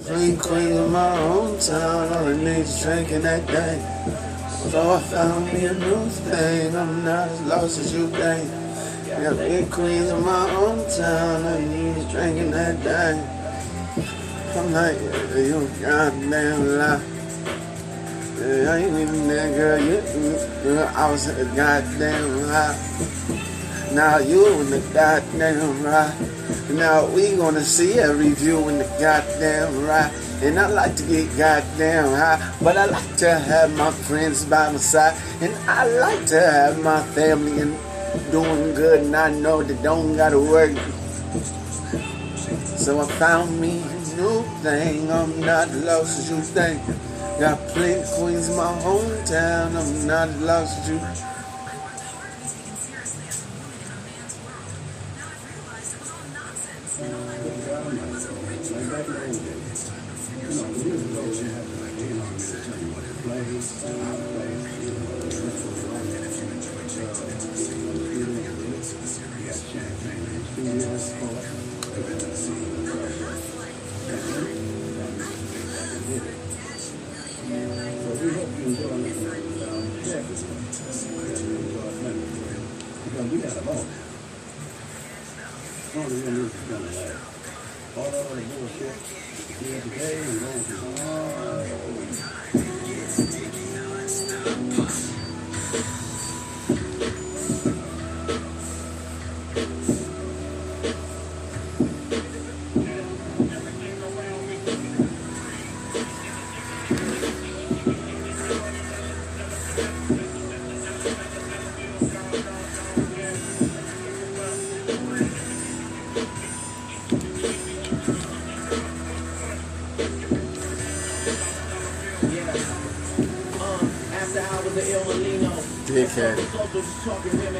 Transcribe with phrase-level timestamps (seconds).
[0.00, 3.76] Clean queens in my hometown, all the niggas drinking that day.
[4.70, 8.50] So I found me a new thing, I'm not as lost as you think.
[9.22, 13.20] Got big queens in my hometown, all the niggas drinking that day.
[14.56, 17.02] I'm like, yeah, you goddamn lie.
[18.40, 22.78] Yeah, I ain't even that girl, you, you, I was a goddamn lie.
[23.92, 26.16] Now you in the goddamn lie.
[26.72, 30.10] Now we gonna see a review in the goddamn right.
[30.42, 34.72] And I like to get goddamn high, but I like to have my friends by
[34.72, 37.76] my side, and I like to have my family and
[38.32, 40.72] doing good, and I know they don't gotta work.
[42.76, 45.12] So I found me a new thing.
[45.12, 46.80] I'm not lost as you think.
[47.38, 49.76] Got plenty queens in my hometown.
[49.76, 51.00] I'm not lost as you.
[126.72, 127.52] Dickhead.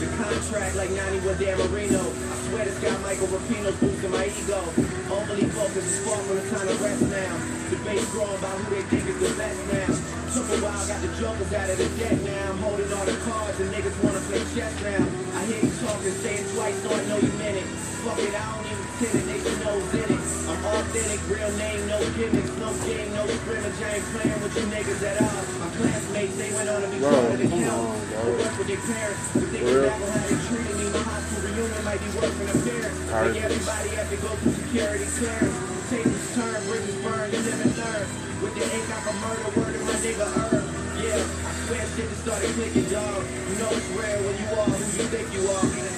[0.00, 2.00] The contract like 91 Dan Marino.
[2.00, 4.58] I swear this guy Michael Rapino's boosting my ego.
[5.14, 7.38] Overly focused is far from the time to rest now.
[7.70, 9.94] Debate growing about who they think is the best now.
[10.34, 12.50] Took a while, got the jokers out of the deck now.
[12.50, 15.06] I'm holding all the cards and niggas wanna play chess now.
[15.38, 17.68] I hear you talking, say it twice, so I know you meant it.
[18.02, 20.19] Fuck it, I don't even pretend it, they should know in it.
[20.60, 23.80] Authentic, real name, no gimmicks, no game, no scrimmage.
[23.80, 25.40] I ain't playing with you niggas at all.
[25.56, 27.96] My classmates, they went on to be part of the count.
[28.36, 29.88] Work with their parents, but real?
[29.88, 30.86] back on how they treated me.
[30.92, 32.60] My high school reunion might be than a.
[33.08, 33.32] Alright.
[33.32, 35.56] Like everybody have to go through security clearance.
[35.88, 38.06] Tables turn, bridges burn, you live and learn.
[38.44, 40.64] With the ink, I can murder, word of my nigga Herb.
[41.00, 43.24] Yeah, I swear shit just started clicking, dog.
[43.48, 45.90] You know it's rare when you are who you think you are.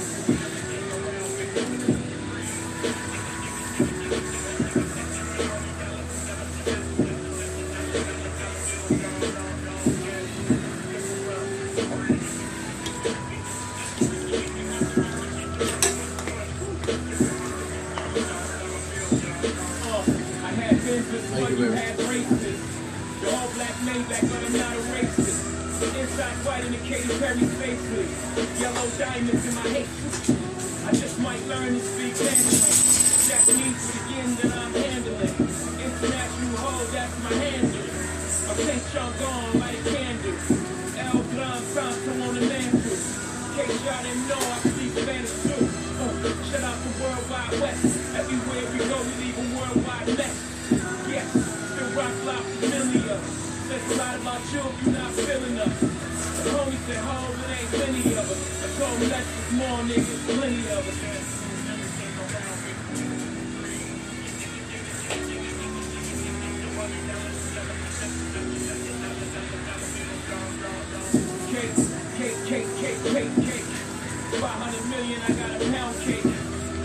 [21.71, 22.59] Races.
[23.21, 25.39] The all black Maybach, but I'm not a racist.
[25.95, 28.11] Inside white in the Katy Perry spaces.
[28.59, 29.93] Yellow diamonds in my hate.
[30.87, 33.03] I just might learn to speak Mandarin.
[33.31, 35.34] Japanese for the yen that I'm handling.
[35.78, 37.87] International hold, that's my handle.
[38.50, 40.39] A pinch on gone like a candle.
[40.99, 42.91] El Gran Santo on the mantle.
[42.91, 45.62] In case y'all didn't know, I speak Spanish too.
[46.03, 47.87] Uh, shout out to World Wide West.
[48.19, 50.51] Everywhere we go, we leave a worldwide mess.
[54.52, 55.80] You you're not feeling us.
[55.80, 58.40] The homie said, hoes, it ain't many of us.
[58.60, 59.00] I told
[60.28, 60.98] plenty of us.
[71.52, 71.76] Cake,
[72.19, 73.69] cake, cake, cake, cake, cake.
[74.36, 76.24] 500 million, I got a pound cake.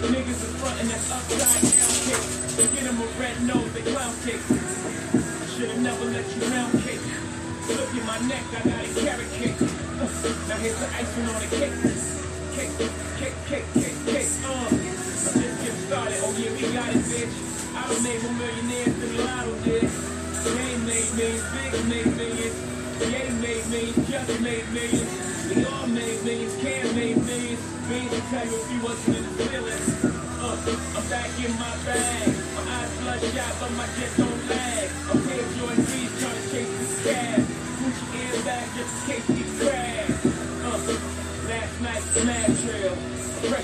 [0.07, 1.59] Niggas in front and upside down
[2.07, 2.75] cake.
[2.75, 4.43] Get 'em a red nose, they clown cake.
[5.55, 6.86] Should've never let you round.
[7.67, 9.59] Look at my neck, I got a carrot cake.
[10.47, 11.75] Now here's the icing on the cake.
[12.55, 12.71] Cake,
[13.19, 14.31] cake, cake, cake, cake.
[14.47, 16.15] Uh, just get started.
[16.23, 17.35] Oh yeah, we got it, bitch.
[17.75, 19.83] I done made more millionaires than the lotto did.
[19.83, 22.55] They made millions, big made millions.
[23.03, 25.11] Ye made millions, just made millions.
[25.51, 27.61] We all made millions, can make millions.
[27.91, 29.83] Means to tell you if you wasn't in the feeling.
[30.39, 30.55] Uh,
[30.95, 32.31] I'm back in my bag.
[32.55, 34.87] My eyes bloodshot, but my jet don't lag.
[35.19, 37.36] Okay, Jordan B's trying to chase this cab.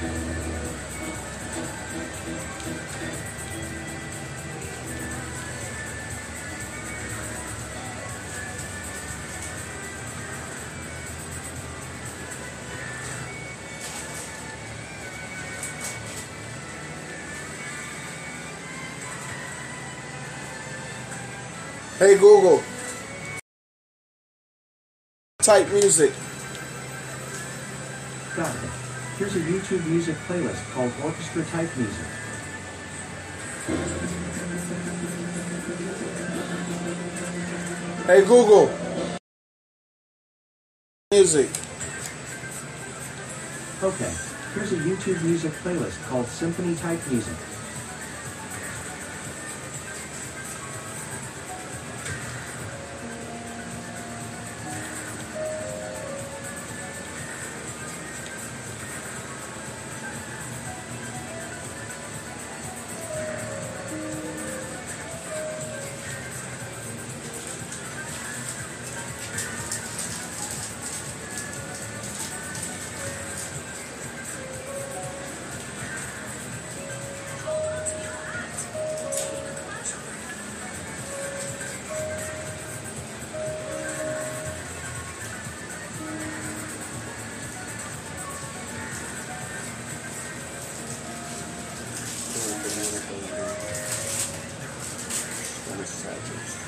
[0.00, 0.06] Hey
[22.16, 22.62] Google,
[25.42, 26.14] type music.
[29.20, 32.06] Here's a YouTube music playlist called Orchestra Type Music.
[38.06, 38.74] Hey Google.
[41.10, 41.50] Music.
[43.82, 44.14] Okay,
[44.54, 47.36] here's a YouTube music playlist called Symphony Type Music.
[95.98, 96.59] tragic.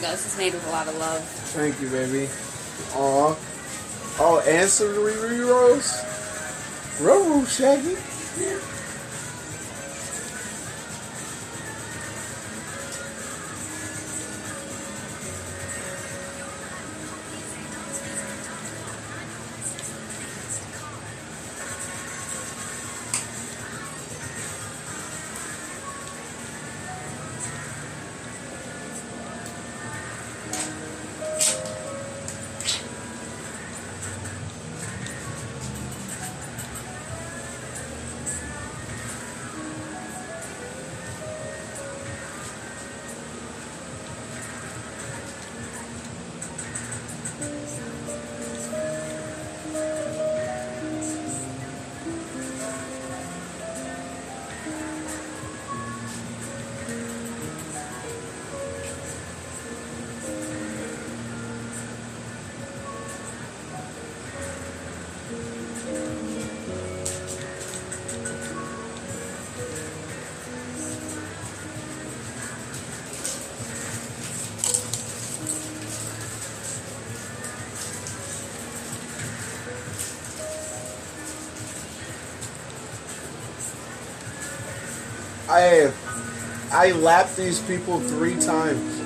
[0.00, 0.10] Go.
[0.10, 1.22] This is made with a lot of love.
[1.54, 2.28] Thank you, baby.
[2.94, 3.36] Aw.
[4.18, 6.02] Oh, ancillary rolls?
[7.00, 7.96] Roll, Shaggy.
[85.58, 85.90] I
[86.70, 88.98] I lapped these people three times.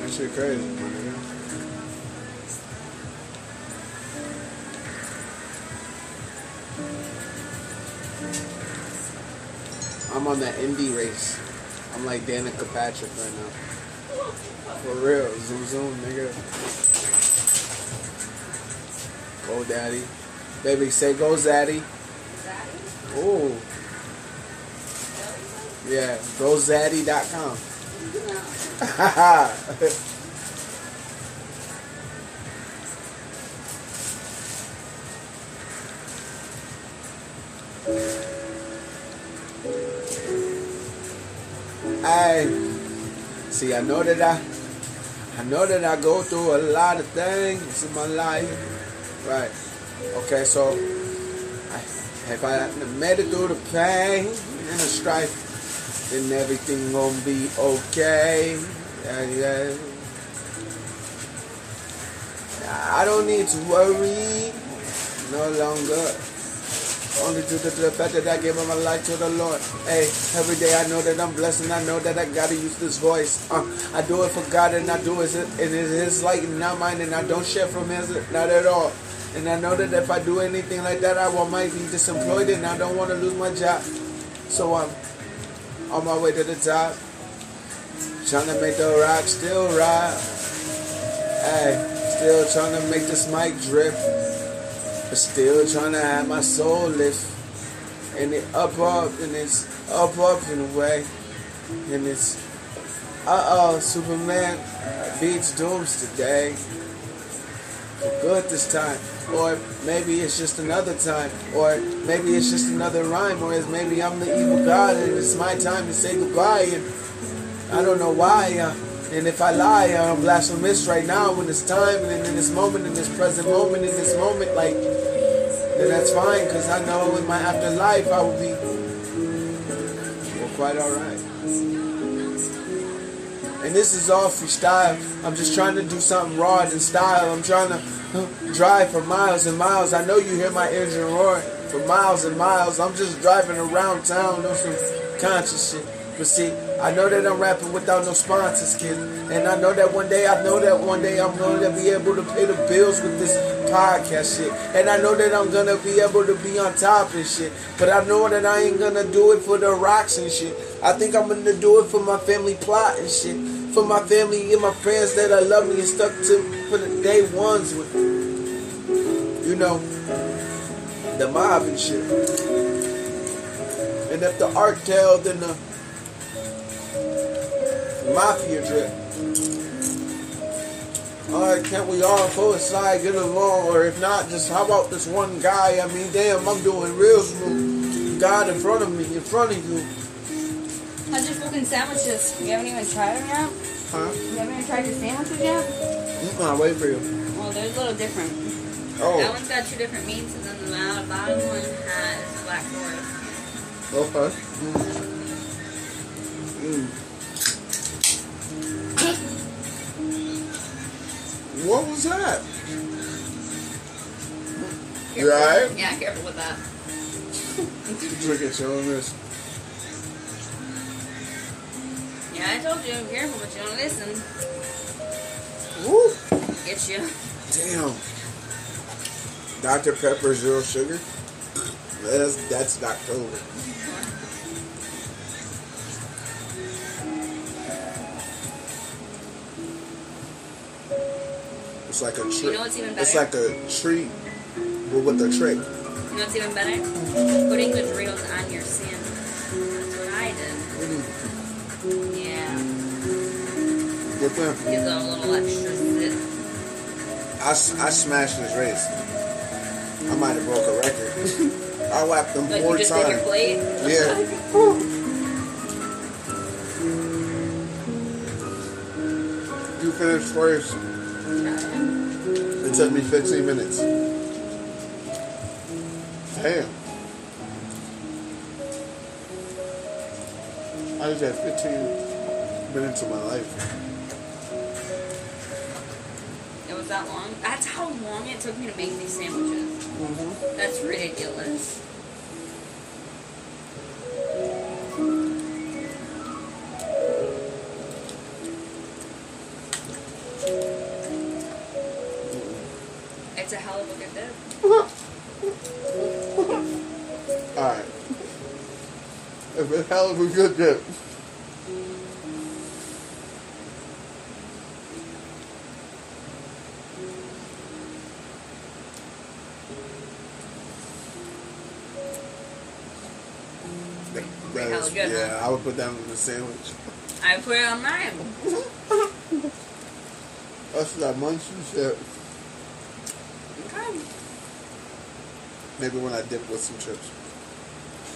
[0.00, 0.62] That shit crazy.
[10.12, 11.40] I'm on the Indy race.
[11.94, 13.48] I'm like Danica Patrick right now.
[14.82, 16.28] For real, zoom zoom, nigga.
[19.46, 20.02] Go daddy.
[20.62, 21.82] Baby, say go zaddy.
[23.18, 23.54] Ooh.
[25.88, 27.58] Yeah, gozaddy.com.
[42.06, 42.46] I
[43.50, 43.74] see.
[43.74, 44.40] I know that I,
[45.40, 49.26] I know that I go through a lot of things in my life.
[49.28, 49.50] Right.
[50.24, 50.44] Okay.
[50.44, 50.76] So,
[52.30, 58.58] if I made it through the pain and the strife, then everything gonna be okay.
[59.04, 59.76] Yeah, yeah.
[62.66, 64.52] I don't need to worry
[65.32, 66.14] no longer.
[67.22, 69.60] Only due to the fact that I gave my life to the Lord.
[69.86, 72.76] Hey, every day I know that I'm blessed and I know that I gotta use
[72.78, 73.48] this voice.
[73.50, 73.64] Uh,
[73.94, 77.00] I do it for God and I do it in His light and not mine
[77.00, 78.90] and I don't share from His, not at all.
[79.34, 82.54] And I know that if I do anything like that, I will might be disemployed
[82.54, 83.82] and I don't want to lose my job.
[84.48, 84.88] So I'm
[85.90, 86.94] on my way to the top,
[88.26, 90.14] trying to make the rock still rock.
[91.42, 91.74] Hey,
[92.16, 93.94] still trying to make this mic drip.
[95.08, 97.30] But still trying to have my soul lift.
[98.16, 101.04] And it up up and it's up up in a way.
[101.90, 102.36] And it's
[103.26, 104.58] uh oh, Superman
[105.20, 106.52] beats Doomsday.
[106.52, 108.98] For good this time.
[109.32, 111.30] Or maybe it's just another time.
[111.54, 113.42] Or maybe it's just another rhyme.
[113.42, 116.68] Or it's maybe I'm the evil god and it's my time to say goodbye.
[116.72, 116.84] And
[117.72, 118.58] I don't know why.
[118.58, 118.74] Uh,
[119.12, 122.86] and if I lie, I'm blasphemous right now in this time and in this moment,
[122.86, 127.26] in this present moment, in this moment, like, then that's fine because I know in
[127.26, 128.52] my afterlife I will be
[130.40, 131.20] well, quite alright.
[133.64, 134.98] And this is all freestyle.
[135.24, 137.32] I'm just trying to do something raw and style.
[137.32, 137.78] I'm trying to
[138.54, 139.92] drive for miles and miles.
[139.92, 142.78] I know you hear my engine roaring for miles and miles.
[142.78, 144.76] I'm just driving around town on some
[145.20, 145.86] conscious shit.
[146.16, 148.96] But see, I know that I'm rapping without no sponsors, kid.
[149.32, 152.14] And I know that one day, I know that one day I'm to be able
[152.14, 153.34] to pay the bills with this
[153.68, 154.52] podcast shit.
[154.76, 157.52] And I know that I'm to be able to be on top and shit.
[157.78, 160.54] But I know that I ain't to do it for the rocks and shit.
[160.84, 163.36] I think I'm to do it for my family plot and shit.
[163.74, 167.02] For my family and my friends that I love me and stuck to for the
[167.02, 167.92] day ones with,
[169.44, 169.78] you know,
[171.18, 172.02] the mob and shit.
[174.10, 175.56] And if the art tell, then the
[178.14, 178.90] mafia drip.
[181.30, 183.68] Alright, can't we all coincide, get along?
[183.68, 185.80] Or if not, just how about this one guy?
[185.82, 188.20] I mean, damn, I'm doing real smooth.
[188.20, 189.80] God in front of me, in front of you.
[191.10, 192.40] How's your fucking sandwiches?
[192.40, 193.50] You haven't even tried them yet?
[193.90, 194.12] Huh?
[194.12, 195.64] You haven't even tried your sandwiches yet?
[196.22, 196.98] Mm-mm, wait for you.
[197.36, 198.63] Well, they're a little different.
[199.06, 199.18] Oh.
[199.18, 200.70] That one's got two different meats, and then the
[201.06, 203.04] bottom one has black forest.
[203.92, 204.16] Okay.
[204.16, 204.32] Oh,
[206.64, 206.88] mm.
[206.88, 206.88] Mm.
[211.68, 212.40] what was that?
[215.16, 215.70] Right?
[215.76, 216.56] Yeah, careful with that.
[218.26, 219.12] Look at you on this.
[222.34, 224.08] Yeah, I told you, careful, but you don't listen.
[225.86, 226.14] Woo!
[226.64, 227.10] Get you.
[227.52, 228.13] Damn.
[229.64, 229.94] Dr.
[229.94, 231.00] Pepper Zero Sugar?
[232.02, 233.14] That's, that's Dr.
[241.88, 242.42] It's like a treat.
[242.42, 244.10] You know what's even It's like a treat,
[244.92, 245.56] but with a trick.
[245.56, 246.76] You know what's even better?
[247.48, 249.00] Putting the Doritos on your sandwich.
[249.80, 250.54] That's what I did.
[250.84, 251.02] Mm.
[252.22, 252.54] Yeah.
[254.20, 254.54] With them.
[254.70, 256.12] Gives it a little extra zip.
[257.40, 259.03] I, I smashed this race.
[260.10, 261.90] I might have broke a record.
[261.92, 263.22] I lapped them Like four you just take your times.
[263.28, 263.56] plate.
[263.86, 265.24] Yeah.
[269.82, 270.74] You finished first.
[272.66, 273.78] It took me 15 minutes.
[276.40, 276.68] Damn.
[281.02, 283.93] I just had 15 minutes of my life.
[287.04, 287.34] That long.
[287.42, 289.84] That's how long it took me to make these sandwiches.
[289.84, 290.56] Mm-hmm.
[290.56, 291.80] That's ridiculous.
[294.96, 295.34] Mm-hmm.
[303.36, 304.32] It's a hell of a good dip.
[307.58, 307.84] Alright.
[309.56, 310.82] It's a hell of a good dip.
[325.64, 326.72] Put that on the sandwich.
[327.24, 328.12] I put it on mine.
[330.74, 331.96] That's that munchie shit.
[333.64, 333.98] Okay.
[335.80, 337.08] Maybe when I dip with some chips.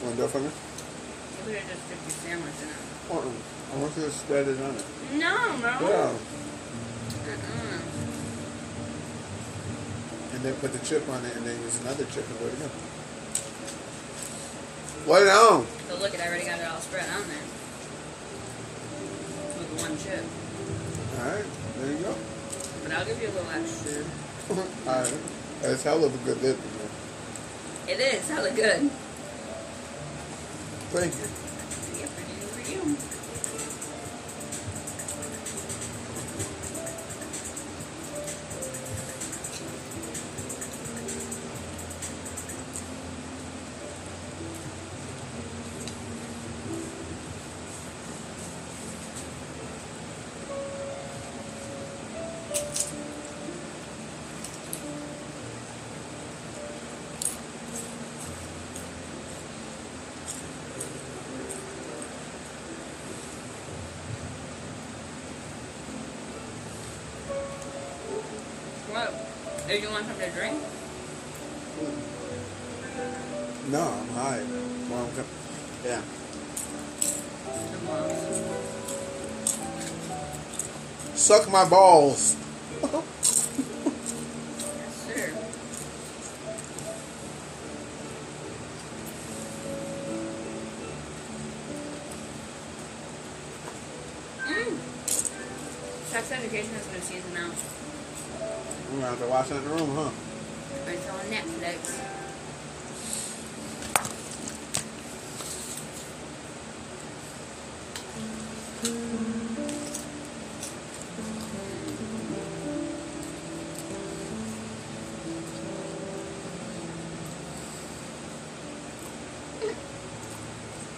[0.04, 0.44] Want to do it for me?
[0.44, 0.52] You
[1.46, 2.76] could have just dipped your sandwich in it.
[3.16, 3.32] Uh-uh.
[3.72, 4.84] I want you to spread it on it.
[5.14, 5.72] No, no.
[5.88, 6.12] Yeah.
[7.32, 7.78] Uh-uh.
[10.34, 12.52] And then put the chip on it and then use another chip and do it
[12.60, 12.70] again.
[15.08, 15.66] Lay down.
[15.88, 17.38] So look, it I already got it all spread on there.
[19.56, 20.22] With one chip.
[21.18, 21.46] Alright,
[21.78, 22.14] there you go.
[22.82, 24.04] But I'll give you a little extra.
[24.86, 25.18] Alright.
[25.62, 26.58] That's hell of a good dip.
[27.88, 28.90] It is hella good.
[30.90, 31.47] Thank you.
[69.68, 70.62] Did you want something to drink?
[73.70, 74.42] No, I'm high.
[74.88, 75.10] Well,
[75.84, 76.00] yeah.
[81.14, 82.34] Suck my balls.
[84.78, 85.32] Yes, sir.
[94.46, 94.78] Mm.
[96.06, 97.87] Sex Education has a new season out.
[98.90, 100.10] I'm gonna have to watch that in the room, huh?
[100.86, 102.00] It's on Netflix.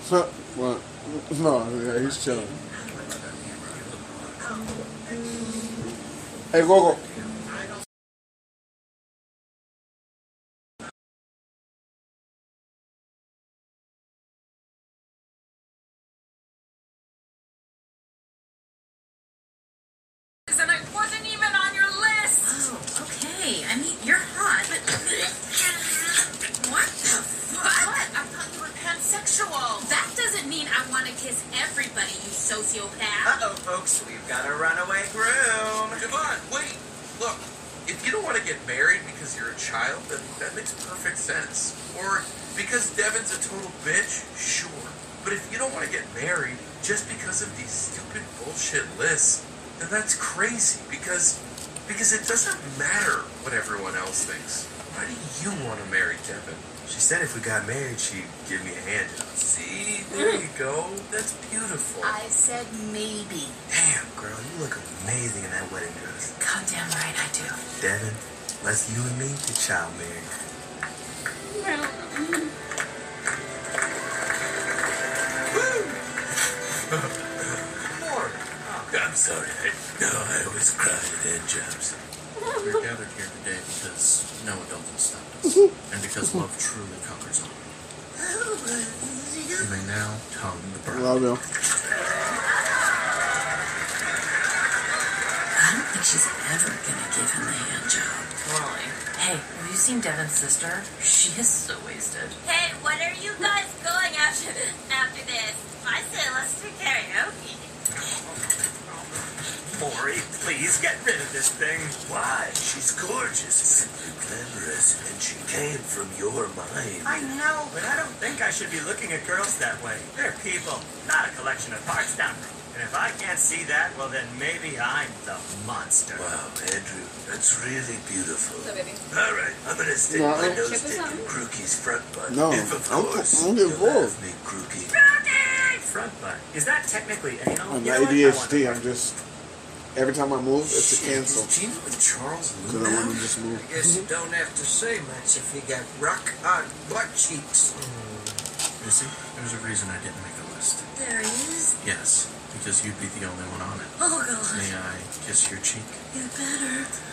[0.05, 0.23] So,
[0.57, 0.81] what?
[1.41, 2.47] No, yeah, he's chilling.
[6.53, 6.99] Hey, Gogo.
[49.91, 51.43] That's crazy because
[51.89, 54.71] Because it doesn't matter what everyone else thinks.
[54.95, 56.55] Why do you want to marry Devin?
[56.87, 59.27] She said if we got married, she'd give me a hand job.
[59.35, 60.59] See, there you hmm.
[60.59, 60.87] go.
[61.11, 62.03] That's beautiful.
[62.07, 63.51] I said maybe.
[63.71, 66.35] Damn, girl, you look amazing in that wedding dress.
[66.39, 67.47] Goddamn right I do.
[67.83, 68.15] Devin,
[68.63, 70.50] let's you and me get child married.
[79.21, 79.53] I'm sorry.
[79.53, 79.69] I,
[80.01, 81.93] no, I always cry at end jobs.
[82.41, 87.45] We're gathered here today because no adult has stopped us, and because love truly conquers
[87.45, 87.53] all.
[89.45, 91.05] You may now tongue the bride.
[91.05, 91.37] Love you.
[95.53, 96.25] I don't think she's
[96.57, 98.25] ever gonna give him the hand job.
[98.49, 98.89] Totally.
[99.21, 100.81] Hey, have you seen Devin's sister?
[101.05, 102.33] She is so wasted.
[102.49, 104.49] Hey, what are you guys going after
[104.89, 105.53] after this?
[105.85, 107.60] I say let's do karaoke.
[110.43, 111.81] Maury, please get rid of this thing.
[112.13, 112.49] Why?
[112.55, 117.03] She's gorgeous, simply glamorous, and she came from your mind.
[117.07, 119.97] I know, but I don't think I should be looking at girls that way.
[120.17, 122.35] They're people, not a collection of parts down.
[122.41, 122.51] There.
[122.71, 126.15] And if I can't see that, well then maybe I'm the monster.
[126.19, 128.63] Wow, Andrew, that's really beautiful.
[128.63, 128.95] So, baby.
[129.13, 130.37] All right, I'm gonna stick No.
[130.39, 132.31] my nose Chip is dick in Crooky's front butt.
[132.33, 134.09] No, if of I'm- course I'm getting you'll bored.
[134.09, 134.87] have me, Crooky.
[135.91, 136.37] Front butt.
[136.55, 137.75] Is that technically anal?
[137.75, 138.11] I'm You know what?
[138.11, 138.69] I ADHD.
[138.71, 139.15] I'm just
[139.97, 141.45] every time I move, it's a cancel.
[141.45, 143.59] Is Gina with Charles Because I want to just move.
[143.59, 147.75] I guess you don't have to say much if you got rock hard butt cheeks.
[147.75, 148.85] Hmm.
[148.85, 150.81] You see, there's a reason I didn't make a list.
[150.97, 151.77] There is?
[151.85, 153.89] Yes, because you'd be the only one on it.
[154.01, 154.57] Oh, God.
[154.57, 154.97] May I
[155.29, 155.85] kiss your cheek?
[156.17, 157.10] You better.